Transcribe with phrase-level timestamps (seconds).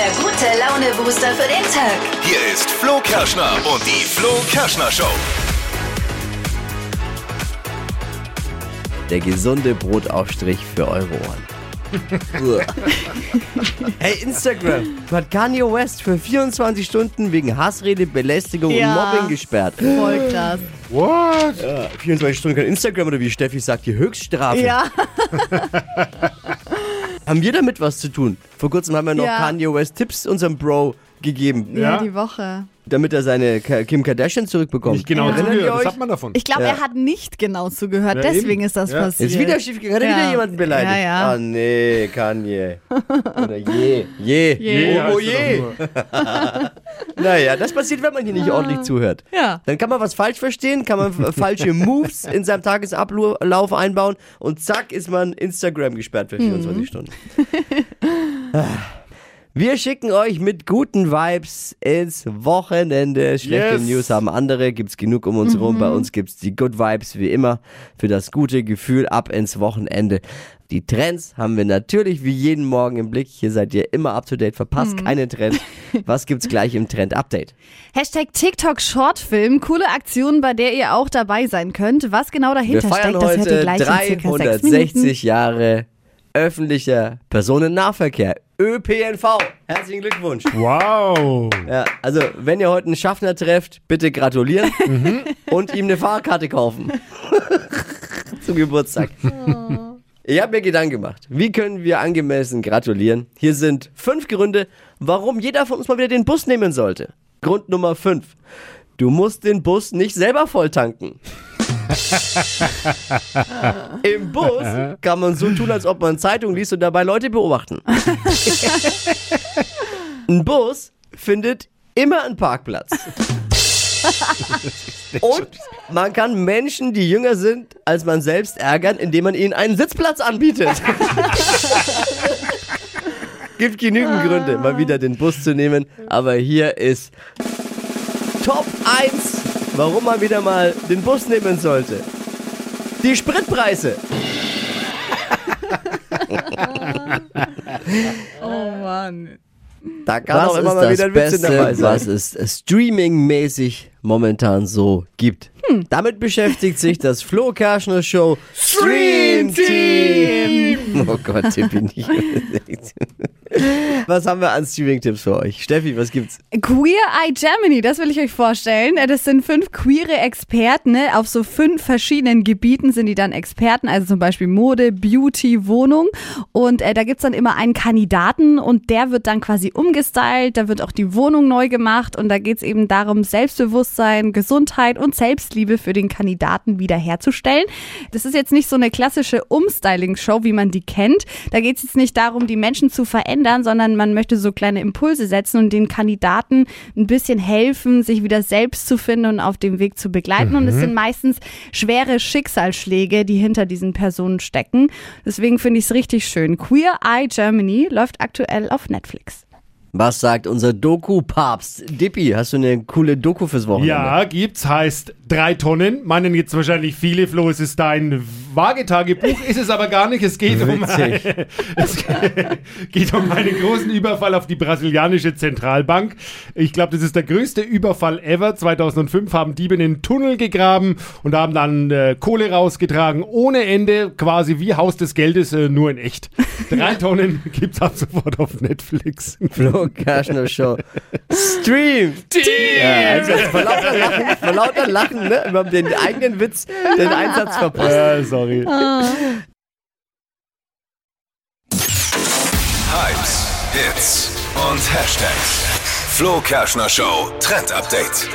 [0.00, 2.00] der gute Laune-Booster für den Tag.
[2.22, 5.04] Hier ist Flo Kerschner und die Flo Kerschner Show.
[9.10, 11.42] Der gesunde Brotaufstrich für eure Ohren.
[13.98, 18.94] Hey, Instagram hat Kanye West für 24 Stunden wegen Hassrede, Belästigung Ja.
[18.94, 19.74] und Mobbing gesperrt.
[19.76, 20.60] Voll krass.
[20.88, 21.60] What?
[21.60, 24.60] Ja, 24 Stunden kein Instagram oder wie Steffi sagt, die Höchststrafe.
[24.60, 24.84] Ja.
[27.30, 28.36] Haben wir damit was zu tun?
[28.58, 29.38] Vor kurzem haben wir noch Ja.
[29.38, 32.02] Kanye West Tipps unserem Bro gegeben, ja, Ja.
[32.02, 32.64] die Woche.
[32.86, 34.96] damit er seine Kim Kardashian zurückbekommt.
[34.96, 35.34] Nicht genau Ja.
[35.36, 35.86] Erinnert zugehört, ihr was euch?
[35.86, 36.32] hat man davon?
[36.34, 36.68] Ich glaube, Ja.
[36.70, 38.62] er hat nicht genau zugehört, Ja, deswegen eben.
[38.62, 39.02] ist das Ja.
[39.02, 39.30] passiert.
[39.30, 39.94] Ist wieder schief gegangen.
[39.94, 40.16] Hat er Ja.
[40.16, 40.90] wieder jemanden beleidigt?
[40.90, 41.30] Ja, ja.
[41.32, 42.78] Ah, nee, Kanye.
[43.44, 44.06] Oder je.
[44.18, 44.56] Je.
[44.58, 45.00] Je.
[45.00, 45.62] Oh, oh er je.
[47.22, 49.24] Naja, das passiert, wenn man hier nicht ordentlich zuhört.
[49.32, 49.60] Ja.
[49.66, 54.60] Dann kann man was falsch verstehen, kann man falsche Moves in seinem Tagesablauf einbauen und
[54.60, 57.12] zack ist man Instagram gesperrt für 24 Stunden.
[59.52, 63.36] Wir schicken euch mit guten Vibes ins Wochenende.
[63.36, 63.82] Schlechte Yes.
[63.82, 65.80] News haben andere, gibt's genug um uns rum.
[65.80, 67.58] Bei uns gibt's die Good Vibes wie immer
[67.98, 70.20] für das gute Gefühl ab ins Wochenende.
[70.70, 73.26] Die Trends haben wir natürlich wie jeden Morgen im Blick.
[73.26, 75.60] Hier seid ihr immer up to date, verpasst keinen Trend.
[76.06, 77.56] Was gibt's gleich im Trend Update?
[77.92, 79.58] Hashtag TikTok Shortfilm.
[79.58, 82.12] Coole Aktion, bei der ihr auch dabei sein könnt.
[82.12, 84.76] Was genau Wir dahinter feiern steckt, das hört ihr heute gleich in circa sechs Minuten.
[84.76, 85.86] 360 Jahre
[86.34, 88.36] öffentlicher Personennahverkehr.
[88.60, 89.38] ÖPNV.
[89.66, 90.44] Herzlichen Glückwunsch.
[90.54, 91.50] Wow.
[91.68, 94.70] Ja, also, wenn ihr heute einen Schaffner trefft, bitte gratulieren
[95.50, 96.92] und ihm eine Fahrkarte kaufen.
[98.44, 99.10] Zum Geburtstag.
[100.22, 101.26] Ich habe mir Gedanken gemacht.
[101.28, 103.26] Wie können wir angemessen gratulieren?
[103.38, 107.14] Hier sind fünf Gründe, warum jeder von uns mal wieder den Bus nehmen sollte.
[107.40, 108.36] Grund Nummer fünf.
[108.98, 111.18] Du musst den Bus nicht selber voll tanken.
[114.02, 114.64] Im Bus
[115.00, 117.80] kann man so tun, als ob man Zeitung liest und dabei Leute beobachten.
[120.28, 122.90] Ein Bus findet immer einen Parkplatz.
[125.20, 125.48] Und
[125.90, 130.20] man kann Menschen, die jünger sind als man selbst, ärgern, indem man ihnen einen Sitzplatz
[130.20, 130.70] anbietet.
[133.58, 135.86] Gibt genügend Gründe, mal wieder den Bus zu nehmen.
[136.06, 137.12] Aber hier ist
[138.44, 138.64] Top
[139.02, 139.49] 1,
[139.80, 142.00] warum man wieder mal den Bus nehmen sollte.
[143.02, 143.96] Die Spritpreise.
[148.42, 149.38] Oh Mann.
[150.04, 151.94] Da kann Was auch immer ist mal das wieder ein Witz Beste, dabei sein.
[151.94, 155.50] was es streamingmäßig momentan so gibt?
[155.66, 155.84] Hm.
[155.88, 161.06] Damit beschäftigt sich das Flo Kerschner Show Stream Team.
[161.08, 162.08] Oh Gott, Tippi nicht.
[164.06, 165.62] Was haben wir an Streaming-Tipps für euch?
[165.62, 166.38] Steffi, was gibt's?
[166.60, 168.96] Queer Eye Germany, das will ich euch vorstellen.
[168.96, 170.92] Äh, Das sind fünf queere Experten.
[170.92, 171.08] Ne?
[171.16, 176.08] Auf so fünf verschiedenen Gebieten sind die dann Experten, also zum Beispiel Mode, Beauty, Wohnung.
[176.52, 180.56] Und äh, da gibt's dann immer einen Kandidaten und der wird dann quasi umgestylt.
[180.56, 185.14] Da wird auch die Wohnung neu gemacht und da geht's eben darum, Selbstbewusstsein, Gesundheit und
[185.14, 187.64] Selbstliebe für den Kandidaten wiederherzustellen.
[188.12, 191.24] Das ist jetzt nicht so eine klassische Umstyling-Show, wie man die kennt.
[191.50, 195.26] Da geht's jetzt nicht darum, die Menschen zu verändern, sondern man möchte so kleine Impulse
[195.26, 199.78] setzen und den Kandidaten ein bisschen helfen, sich wieder selbst zu finden und auf dem
[199.78, 200.54] Weg zu begleiten.
[200.56, 201.38] Und es sind meistens
[201.72, 204.88] schwere Schicksalsschläge, die hinter diesen Personen stecken.
[205.24, 206.56] Deswegen finde ich es richtig schön.
[206.56, 209.46] Queer Eye Germany läuft aktuell auf Netflix.
[209.92, 211.84] Was sagt unser Doku-Papst?
[212.00, 213.88] Dippi, hast du eine coole Doku fürs Wochenende?
[213.88, 216.00] Ja, gibt's, heißt drei Tonnen.
[216.04, 218.22] Meinen jetzt wahrscheinlich viele, Flo, es ist dein
[218.54, 220.22] Waagetagebuch, ist es aber gar nicht.
[220.22, 221.22] Es geht um, Witzig.
[221.76, 222.04] es
[222.90, 226.16] geht um einen großen Überfall auf die brasilianische Zentralbank.
[226.54, 228.56] Ich glaube, das ist der größte Überfall ever.
[228.56, 234.58] 2005 haben Diebe einen Tunnel gegraben und haben dann äh, Kohle rausgetragen, ohne Ende, quasi
[234.58, 236.30] wie Haus des Geldes, äh, nur in echt.
[236.70, 239.38] Drei Tonnen gibt's ab sofort auf Netflix.
[239.50, 240.76] Flo Kerschner Show
[241.32, 242.42] Stream Team!
[242.80, 245.44] Ja, also vor lauter Lachen, vor lauter Lachen, ne?
[245.50, 247.90] Wir haben den eigenen Witz, den Einsatz verpasst.
[247.90, 248.64] Äh, sorry.
[252.92, 254.30] Hypes, Hits
[254.70, 255.64] und Hashtags.
[256.16, 258.28] Flo Kerschner Show Trend Update.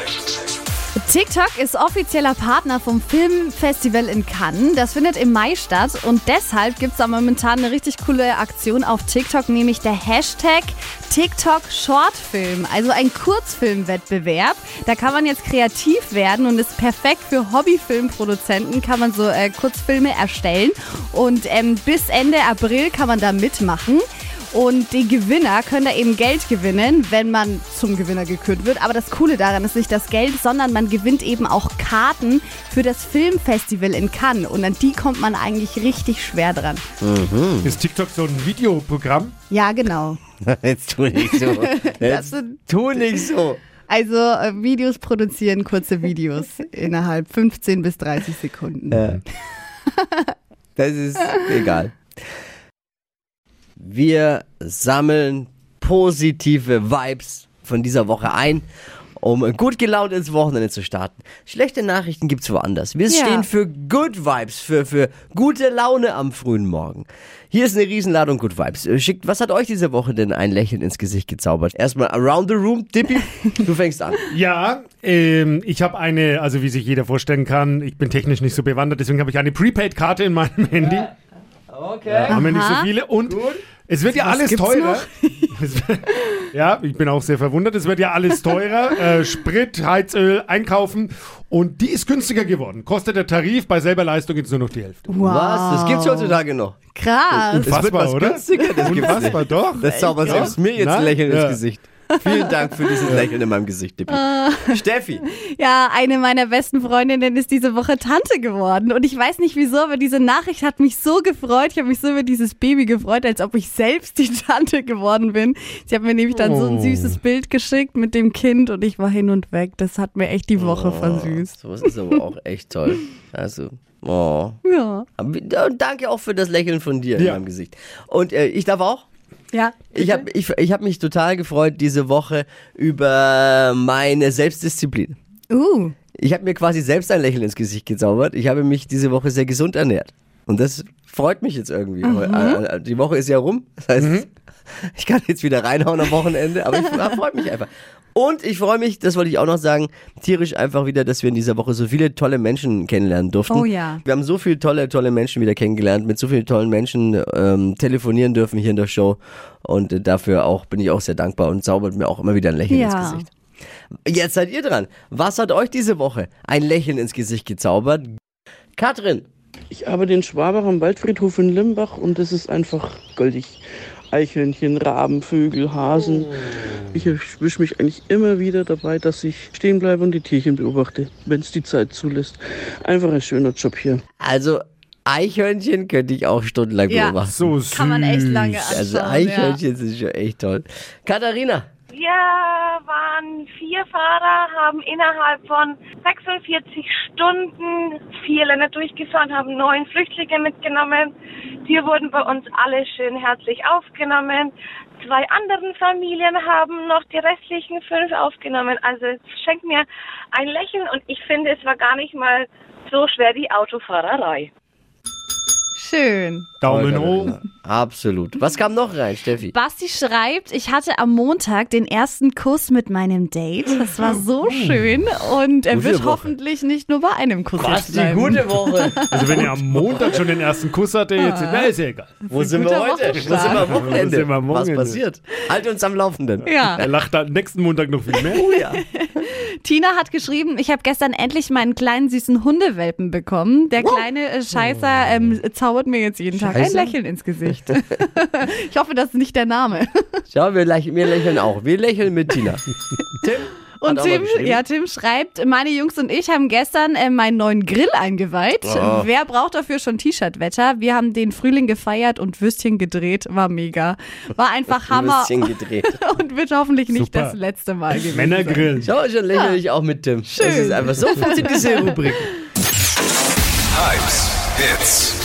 [1.12, 4.76] TikTok ist offizieller Partner vom Filmfestival in Cannes.
[4.76, 8.84] Das findet im Mai statt und deshalb gibt es da momentan eine richtig coole Aktion
[8.84, 10.64] auf TikTok, nämlich der Hashtag
[11.12, 14.58] TikTok Shortfilm, also ein Kurzfilmwettbewerb.
[14.86, 19.50] Da kann man jetzt kreativ werden und ist perfekt für Hobbyfilmproduzenten, kann man so äh,
[19.52, 20.72] Kurzfilme erstellen
[21.14, 24.02] und ähm, bis Ende April kann man da mitmachen.
[24.56, 28.82] Und die Gewinner können da eben Geld gewinnen, wenn man zum Gewinner gekürt wird.
[28.82, 32.42] Aber das Coole daran ist nicht das Geld, sondern man gewinnt eben auch Karten
[32.72, 34.50] für das Filmfestival in Cannes.
[34.50, 36.78] Und an die kommt man eigentlich richtig schwer dran.
[37.66, 39.34] Ist TikTok so ein Videoprogramm?
[39.50, 40.18] Ja, genau.
[40.62, 41.54] Jetzt tu nicht so.
[41.84, 43.58] Das Jetzt sind tu nicht so.
[43.88, 49.22] also äh, Videos produzieren, kurze Videos innerhalb 15 bis 30 Sekunden.
[50.76, 51.20] Das ist
[51.50, 51.92] egal.
[53.76, 55.48] Wir sammeln
[55.80, 58.62] positive Vibes von dieser Woche ein,
[59.22, 61.22] um gut gelaunt ins Wochenende zu starten.
[61.46, 62.96] Schlechte Nachrichten gibt's woanders.
[62.98, 63.26] Wir Ja.
[63.26, 67.06] stehen für Good Vibes, für, für gute Laune am frühen Morgen.
[67.50, 68.86] Hier ist eine Riesenladung Good Vibes.
[68.86, 71.74] Äh, Schickt, was hat euch diese Woche denn ein Lächeln ins Gesicht gezaubert?
[71.76, 73.18] Erstmal around the room, Dippy,
[73.66, 74.14] du fängst an.
[74.36, 78.54] Ja, ähm, ich habe eine, also wie sich jeder vorstellen kann, ich bin technisch nicht
[78.56, 80.98] so bewandert, deswegen habe ich eine Prepaid-Karte in meinem Handy.
[81.78, 82.28] Okay.
[82.30, 83.06] Haben wir nicht so viele.
[83.06, 83.36] Und
[83.88, 84.98] es wird ja Was alles teurer.
[85.62, 85.76] Es
[86.54, 87.76] ja, ich bin auch sehr verwundert.
[87.76, 88.92] Es wird ja alles teurer.
[89.00, 91.10] äh, Sprit, Heizöl, Einkaufen.
[91.50, 92.84] Und die ist günstiger geworden.
[92.86, 95.10] Kostet der Tarif bei selber Leistung jetzt nur noch die Hälfte.
[95.14, 95.82] Was?
[95.82, 96.76] Das gibt's heutzutage noch.
[96.96, 97.56] Krass.
[97.56, 98.30] Es was oder?
[98.30, 99.76] günstiger, das Unfassbar, doch.
[99.82, 100.98] Das zaubert selbst mir jetzt Na?
[100.98, 101.42] ein Lächeln Ja.
[101.42, 101.82] ins Gesicht.
[102.22, 104.14] Vielen Dank für dieses Lächeln in meinem Gesicht, Dippi.
[104.76, 105.20] Steffi,
[105.58, 108.92] Ja, eine meiner besten Freundinnen ist diese Woche Tante geworden.
[108.92, 111.72] Und ich weiß nicht wieso, aber diese Nachricht hat mich so gefreut.
[111.72, 115.34] Ich habe mich so über dieses Baby gefreut, als ob ich selbst die Tante geworden
[115.34, 115.56] bin.
[115.86, 116.82] Sie hat mir nämlich dann so ein Oh.
[116.82, 119.74] süßes Bild geschickt mit dem Kind und ich war hin und weg.
[119.78, 121.60] Das hat mir echt die Woche versüßt.
[121.60, 122.98] sowas ist aber auch echt toll.
[123.32, 123.70] Also,
[124.02, 124.52] oh.
[124.64, 125.06] Ja.
[125.18, 127.34] Und danke auch für das Lächeln von dir in Ja.
[127.34, 127.76] meinem Gesicht.
[128.08, 129.06] Und äh, ich darf auch?
[129.52, 129.74] Ja.
[129.94, 132.46] Ich habe ich, ich hab mich total gefreut diese Woche
[132.76, 135.16] über meine Selbstdisziplin.
[135.52, 135.92] Uh.
[136.18, 138.36] Ich habe mir quasi selbst ein Lächeln ins Gesicht gezaubert.
[138.36, 140.14] Ich habe mich diese Woche sehr gesund ernährt.
[140.46, 142.02] Und das freut mich jetzt irgendwie.
[142.02, 143.66] Äh, äh, Die Woche ist ja rum.
[143.76, 144.28] Das heißt,
[144.98, 147.68] ich kann jetzt wieder reinhauen am Wochenende, aber ich ja, freut mich einfach.
[148.18, 149.88] Und ich freue mich, das wollte ich auch noch sagen,
[150.22, 153.54] tierisch einfach wieder, dass wir in dieser Woche so viele tolle Menschen kennenlernen durften.
[153.54, 154.00] Oh ja.
[154.06, 157.76] Wir haben so viele tolle, tolle Menschen wieder kennengelernt, mit so vielen tollen Menschen ähm,
[157.76, 159.18] telefonieren dürfen hier in der Show.
[159.68, 162.52] Und äh, dafür auch bin ich auch sehr dankbar und zaubert mir auch immer wieder
[162.52, 163.02] ein Lächeln Ja.
[163.02, 163.32] ins Gesicht.
[164.08, 164.88] Jetzt seid ihr dran.
[165.10, 168.06] Was hat euch diese Woche ein Lächeln ins Gesicht gezaubert?
[168.78, 169.26] Katrin,
[169.70, 173.62] Ich arbeite in Schwabach am Waldfriedhof in Limbach und es ist einfach goldig.
[174.20, 176.26] Eichhörnchen, Raben, Vögel, Hasen.
[176.94, 181.10] Ich erwische mich eigentlich immer wieder dabei, dass ich stehen bleibe und die Tierchen beobachte,
[181.26, 182.40] wenn es die Zeit zulässt.
[182.86, 184.00] Einfach ein schöner Job hier.
[184.18, 184.60] also
[185.08, 187.06] Eichhörnchen könnte ich auch stundenlang Ja.
[187.12, 187.32] beobachten.
[187.32, 187.72] So süß.
[187.78, 188.78] Kann man echt lange anschauen.
[188.78, 190.64] Also Eichhörnchen sind schon echt toll.
[191.06, 192.10] Katharina, Wir
[193.16, 201.16] waren vier Fahrer, haben innerhalb von 46 Stunden vier Länder durchgefahren, haben neun Flüchtlinge mitgenommen.
[201.68, 204.52] Die wurden bei uns alle schön herzlich aufgenommen.
[205.06, 208.78] Zwei anderen Familien haben noch die restlichen fünf aufgenommen.
[208.82, 209.86] Also es schenkt mir
[210.32, 212.48] ein Lächeln und ich finde, es war gar nicht mal
[212.92, 214.52] so schwer die Autofahrerei.
[215.96, 216.48] Schön.
[216.62, 217.40] Daumen hoch.
[217.64, 218.40] Absolut.
[218.40, 219.52] Was kam noch rein, Steffi?
[219.52, 223.68] Basti schreibt, ich hatte am Montag den ersten Kuss mit meinem Date.
[223.80, 225.06] Das war so schön
[225.40, 226.06] und er Gute wird Woche.
[226.06, 228.20] hoffentlich nicht nur bei einem Kuss jetzt bleiben.
[228.50, 228.92] Woche.
[229.10, 232.08] Also wenn ihr am Montag schon den ersten Kuss hatte, jetzt, na, ist ja egal.
[232.22, 233.04] Wo sind wir guter heute?
[233.04, 233.42] Wo Wochenstart.
[233.42, 234.06] sind wir am Wochenende?
[234.06, 234.82] Wo sind wir am Was Wochenende?
[234.82, 235.22] passiert?
[235.50, 236.44] Halt uns am Laufenden.
[236.48, 236.78] Ja.
[236.78, 238.36] Er lacht dann nächsten Montag noch viel mehr.
[238.38, 238.72] Oh ja.
[239.64, 243.70] Tina hat geschrieben, ich habe gestern endlich meinen kleinen süßen Hundewelpen bekommen.
[243.70, 246.72] Der kleine äh, Scheißer ähm, zaubert mir jetzt jeden Tag ein?
[246.72, 247.66] Lächeln ins Gesicht.
[248.70, 249.88] ich hoffe, das ist nicht der Name.
[250.32, 251.64] Schau, wir, lächeln, wir lächeln auch.
[251.64, 252.56] Wir lächeln mit Tina.
[253.24, 253.34] Tim?
[253.80, 257.90] Und Tim, ja, Tim schreibt, meine Jungs und ich haben gestern äh, meinen neuen Grill
[257.94, 258.64] eingeweiht.
[258.64, 259.02] Oh.
[259.04, 260.76] Wer braucht dafür schon T-Shirt-Wetter?
[260.80, 263.26] Wir haben den Frühling gefeiert und Würstchen gedreht.
[263.30, 263.98] War mega.
[264.36, 265.86] War einfach Hammer Würstchen gedreht.
[266.20, 267.26] und wird hoffentlich nicht Super.
[267.26, 268.30] das letzte Mal gewesen sein.
[268.30, 268.84] Männergrillen.
[268.84, 270.24] Schau, schon lächle ich auch mit Tim.
[270.24, 270.46] Schön.
[270.48, 272.14] Das ist einfach so funktioniert diese Rubrik.
[273.76, 275.25] Hypes, Hits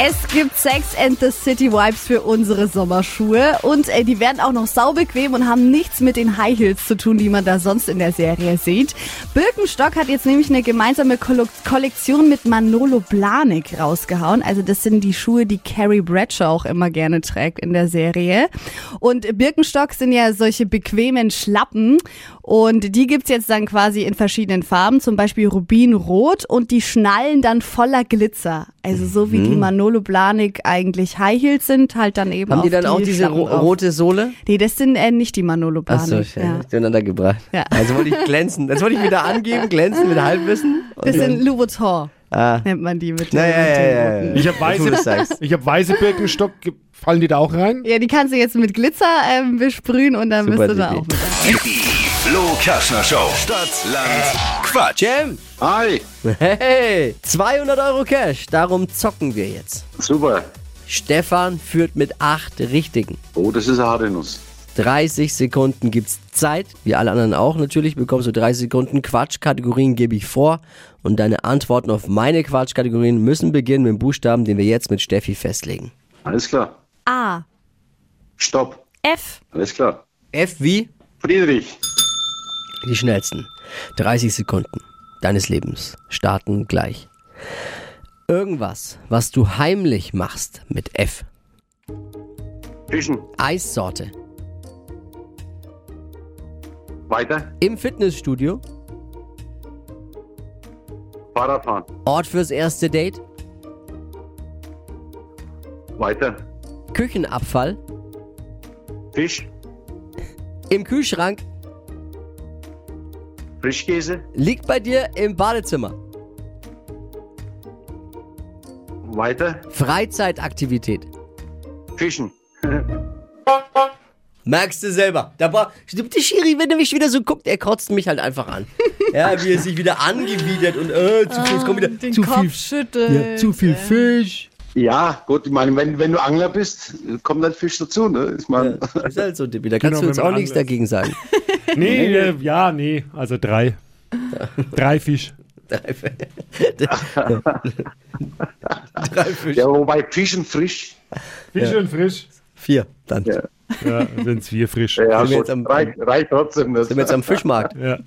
[0.00, 4.52] Es gibt Sex and the City Vibes für unsere Sommerschuhe und äh, die werden auch
[4.52, 7.88] noch saubequem und haben nichts mit den High Heels zu tun, die man da sonst
[7.88, 8.94] in der Serie sieht.
[9.34, 14.40] Birkenstock hat jetzt nämlich eine gemeinsame Kollektion mit Manolo Blahnik rausgehauen.
[14.40, 18.50] Also das sind die Schuhe, die Carrie Bradshaw auch immer gerne trägt in der Serie.
[19.00, 21.98] Und Birkenstock sind ja solche bequemen Schlappen
[22.48, 27.42] und die gibt's jetzt dann quasi in verschiedenen Farben, zum Beispiel Rubinrot und die schnallen
[27.42, 28.68] dann voller Glitzer.
[28.82, 32.64] Also so wie die Manolo Blahnik eigentlich High Heels sind, halt dann eben Haben auf
[32.64, 34.32] die dann auch diese ro rote Sohle?
[34.46, 36.26] Nee, das sind äh, nicht die Manolo Achso, Blahnik.
[36.28, 36.58] ich ja.
[36.58, 37.40] durcheinander gebracht.
[37.52, 37.64] Ja.
[37.70, 38.68] Also wollte ich glänzen.
[38.68, 40.82] Jetzt wollte ich wieder angeben, glänzen mit Halbwissen.
[41.02, 42.10] Das sind Louboutin.
[42.64, 44.34] nennt man die mit Ja, den, ja, mit ja, ja, ja.
[44.34, 46.52] Ich habe weiße, das ich hab weiße Birkenstock.
[46.92, 47.82] Fallen die da auch rein?
[47.84, 50.90] Ja, die kannst du jetzt mit Glitzer ähm, besprühen und dann Super bist du da
[50.90, 51.58] auch mit dabei.
[51.64, 53.30] Die Flo Kerschner Show.
[53.36, 55.00] Stadt, Land, Quatsch.
[55.02, 56.00] Jam, Hi,
[56.38, 59.84] hey, 200 Euro Cash, darum zocken wir jetzt.
[59.98, 60.44] super.
[60.86, 63.18] Stefan führt mit acht Richtigen.
[63.34, 64.40] Oh, das ist eine harte Nuss.
[64.76, 70.14] 30 Sekunden gibt's Zeit, wie alle anderen auch natürlich, bekommst du 30 Sekunden Quatschkategorien gebe
[70.14, 70.60] ich vor
[71.02, 75.00] und deine Antworten auf meine Quatschkategorien müssen beginnen mit dem Buchstaben, den wir jetzt mit
[75.00, 75.90] Steffi festlegen.
[76.24, 76.76] Alles klar.
[77.06, 77.42] A.
[78.36, 78.84] Stopp.
[79.02, 79.40] F.
[79.50, 80.04] Alles klar.
[80.32, 80.88] F wie
[81.20, 81.76] Friedrich.
[82.88, 83.46] die schnellsten.
[83.96, 84.80] 30 Sekunden
[85.20, 87.08] deines Lebens starten gleich.
[88.28, 91.24] Irgendwas, was du heimlich machst mit F.
[92.90, 93.18] Fischen.
[93.36, 94.10] Eissorte.
[97.08, 97.50] Weiter.
[97.60, 98.60] Im Fitnessstudio.
[101.34, 101.84] Fahrradfahren.
[102.04, 103.20] Ort fürs erste Date.
[105.96, 106.36] Weiter.
[106.92, 107.78] Küchenabfall.
[109.14, 109.48] Fisch.
[110.68, 111.42] Im Kühlschrank.
[113.60, 114.20] Frischkäse.
[114.34, 115.94] Liegt bei dir im Badezimmer.
[119.06, 119.60] Weiter.
[119.70, 121.06] Freizeitaktivität.
[121.96, 122.30] Fischen.
[124.44, 125.34] Merkst du selber.
[125.36, 128.48] Da war, der Schiri, wenn er mich wieder so guckt, er kotzt mich halt einfach
[128.48, 128.66] an.
[129.14, 132.20] Ja, wie er sich wieder angewidert und äh, zu viel, es kommt wieder Den zu
[132.20, 134.50] Kopf viel, ja, zu viel Fisch.
[134.74, 138.36] Ja, gut, ich meine, wenn, wenn du Angler bist, kommt dann Fisch dazu, ne?
[138.38, 139.70] Ich meine, Ja, ist halt so, Dippi.
[139.70, 141.16] Da kannst Genau, du man auch nichts dagegen sagen.
[141.76, 143.04] Nee, äh, ja, nee.
[143.14, 143.76] Also drei.
[144.74, 145.32] Drei Fisch.
[145.68, 145.80] Drei,
[149.12, 149.56] Drei Fisch.
[149.56, 150.94] ja, wobei Fischen frisch.
[151.52, 152.26] Fisch und frisch.
[152.54, 153.24] Vier, dann.
[153.24, 153.42] Ja.
[153.84, 154.96] Ja, sind's vier frisch.
[154.96, 156.74] Ja, Sind wir jetzt am- reicht, reicht trotzdem.
[156.84, 157.76] Sind wir jetzt am Fischmarkt.
[157.76, 157.98] Ja.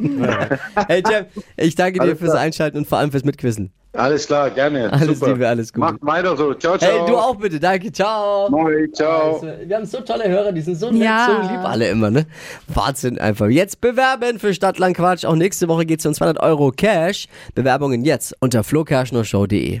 [0.88, 1.26] Hey, Jeff,
[1.56, 2.42] ich danke dir Alles fürs klar.
[2.42, 3.72] Einschalten und vor allem fürs Mitquissen.
[3.92, 4.92] Alles klar, gerne.
[4.92, 5.32] Alles Super.
[5.32, 5.80] Liebe, alles Gute.
[5.84, 6.54] Macht weiter so.
[6.54, 6.90] Ciao, ciao.
[6.90, 7.58] Hey, du auch bitte.
[7.58, 7.90] Danke.
[7.90, 8.48] Ciao.
[8.48, 9.42] Moi, ciao.
[9.64, 11.26] Wir haben so tolle Hörer, die sind so nett, Ja.
[11.26, 12.26] so lieb alle immer, ne?
[12.68, 13.48] Wahnsinn einfach.
[13.48, 15.24] Jetzt bewerben für Stadtland Quatsch.
[15.24, 17.26] Auch nächste Woche geht's um 200 Euro Cash.
[17.56, 19.80] Bewerbungen jetzt unter flokerschnershow.de.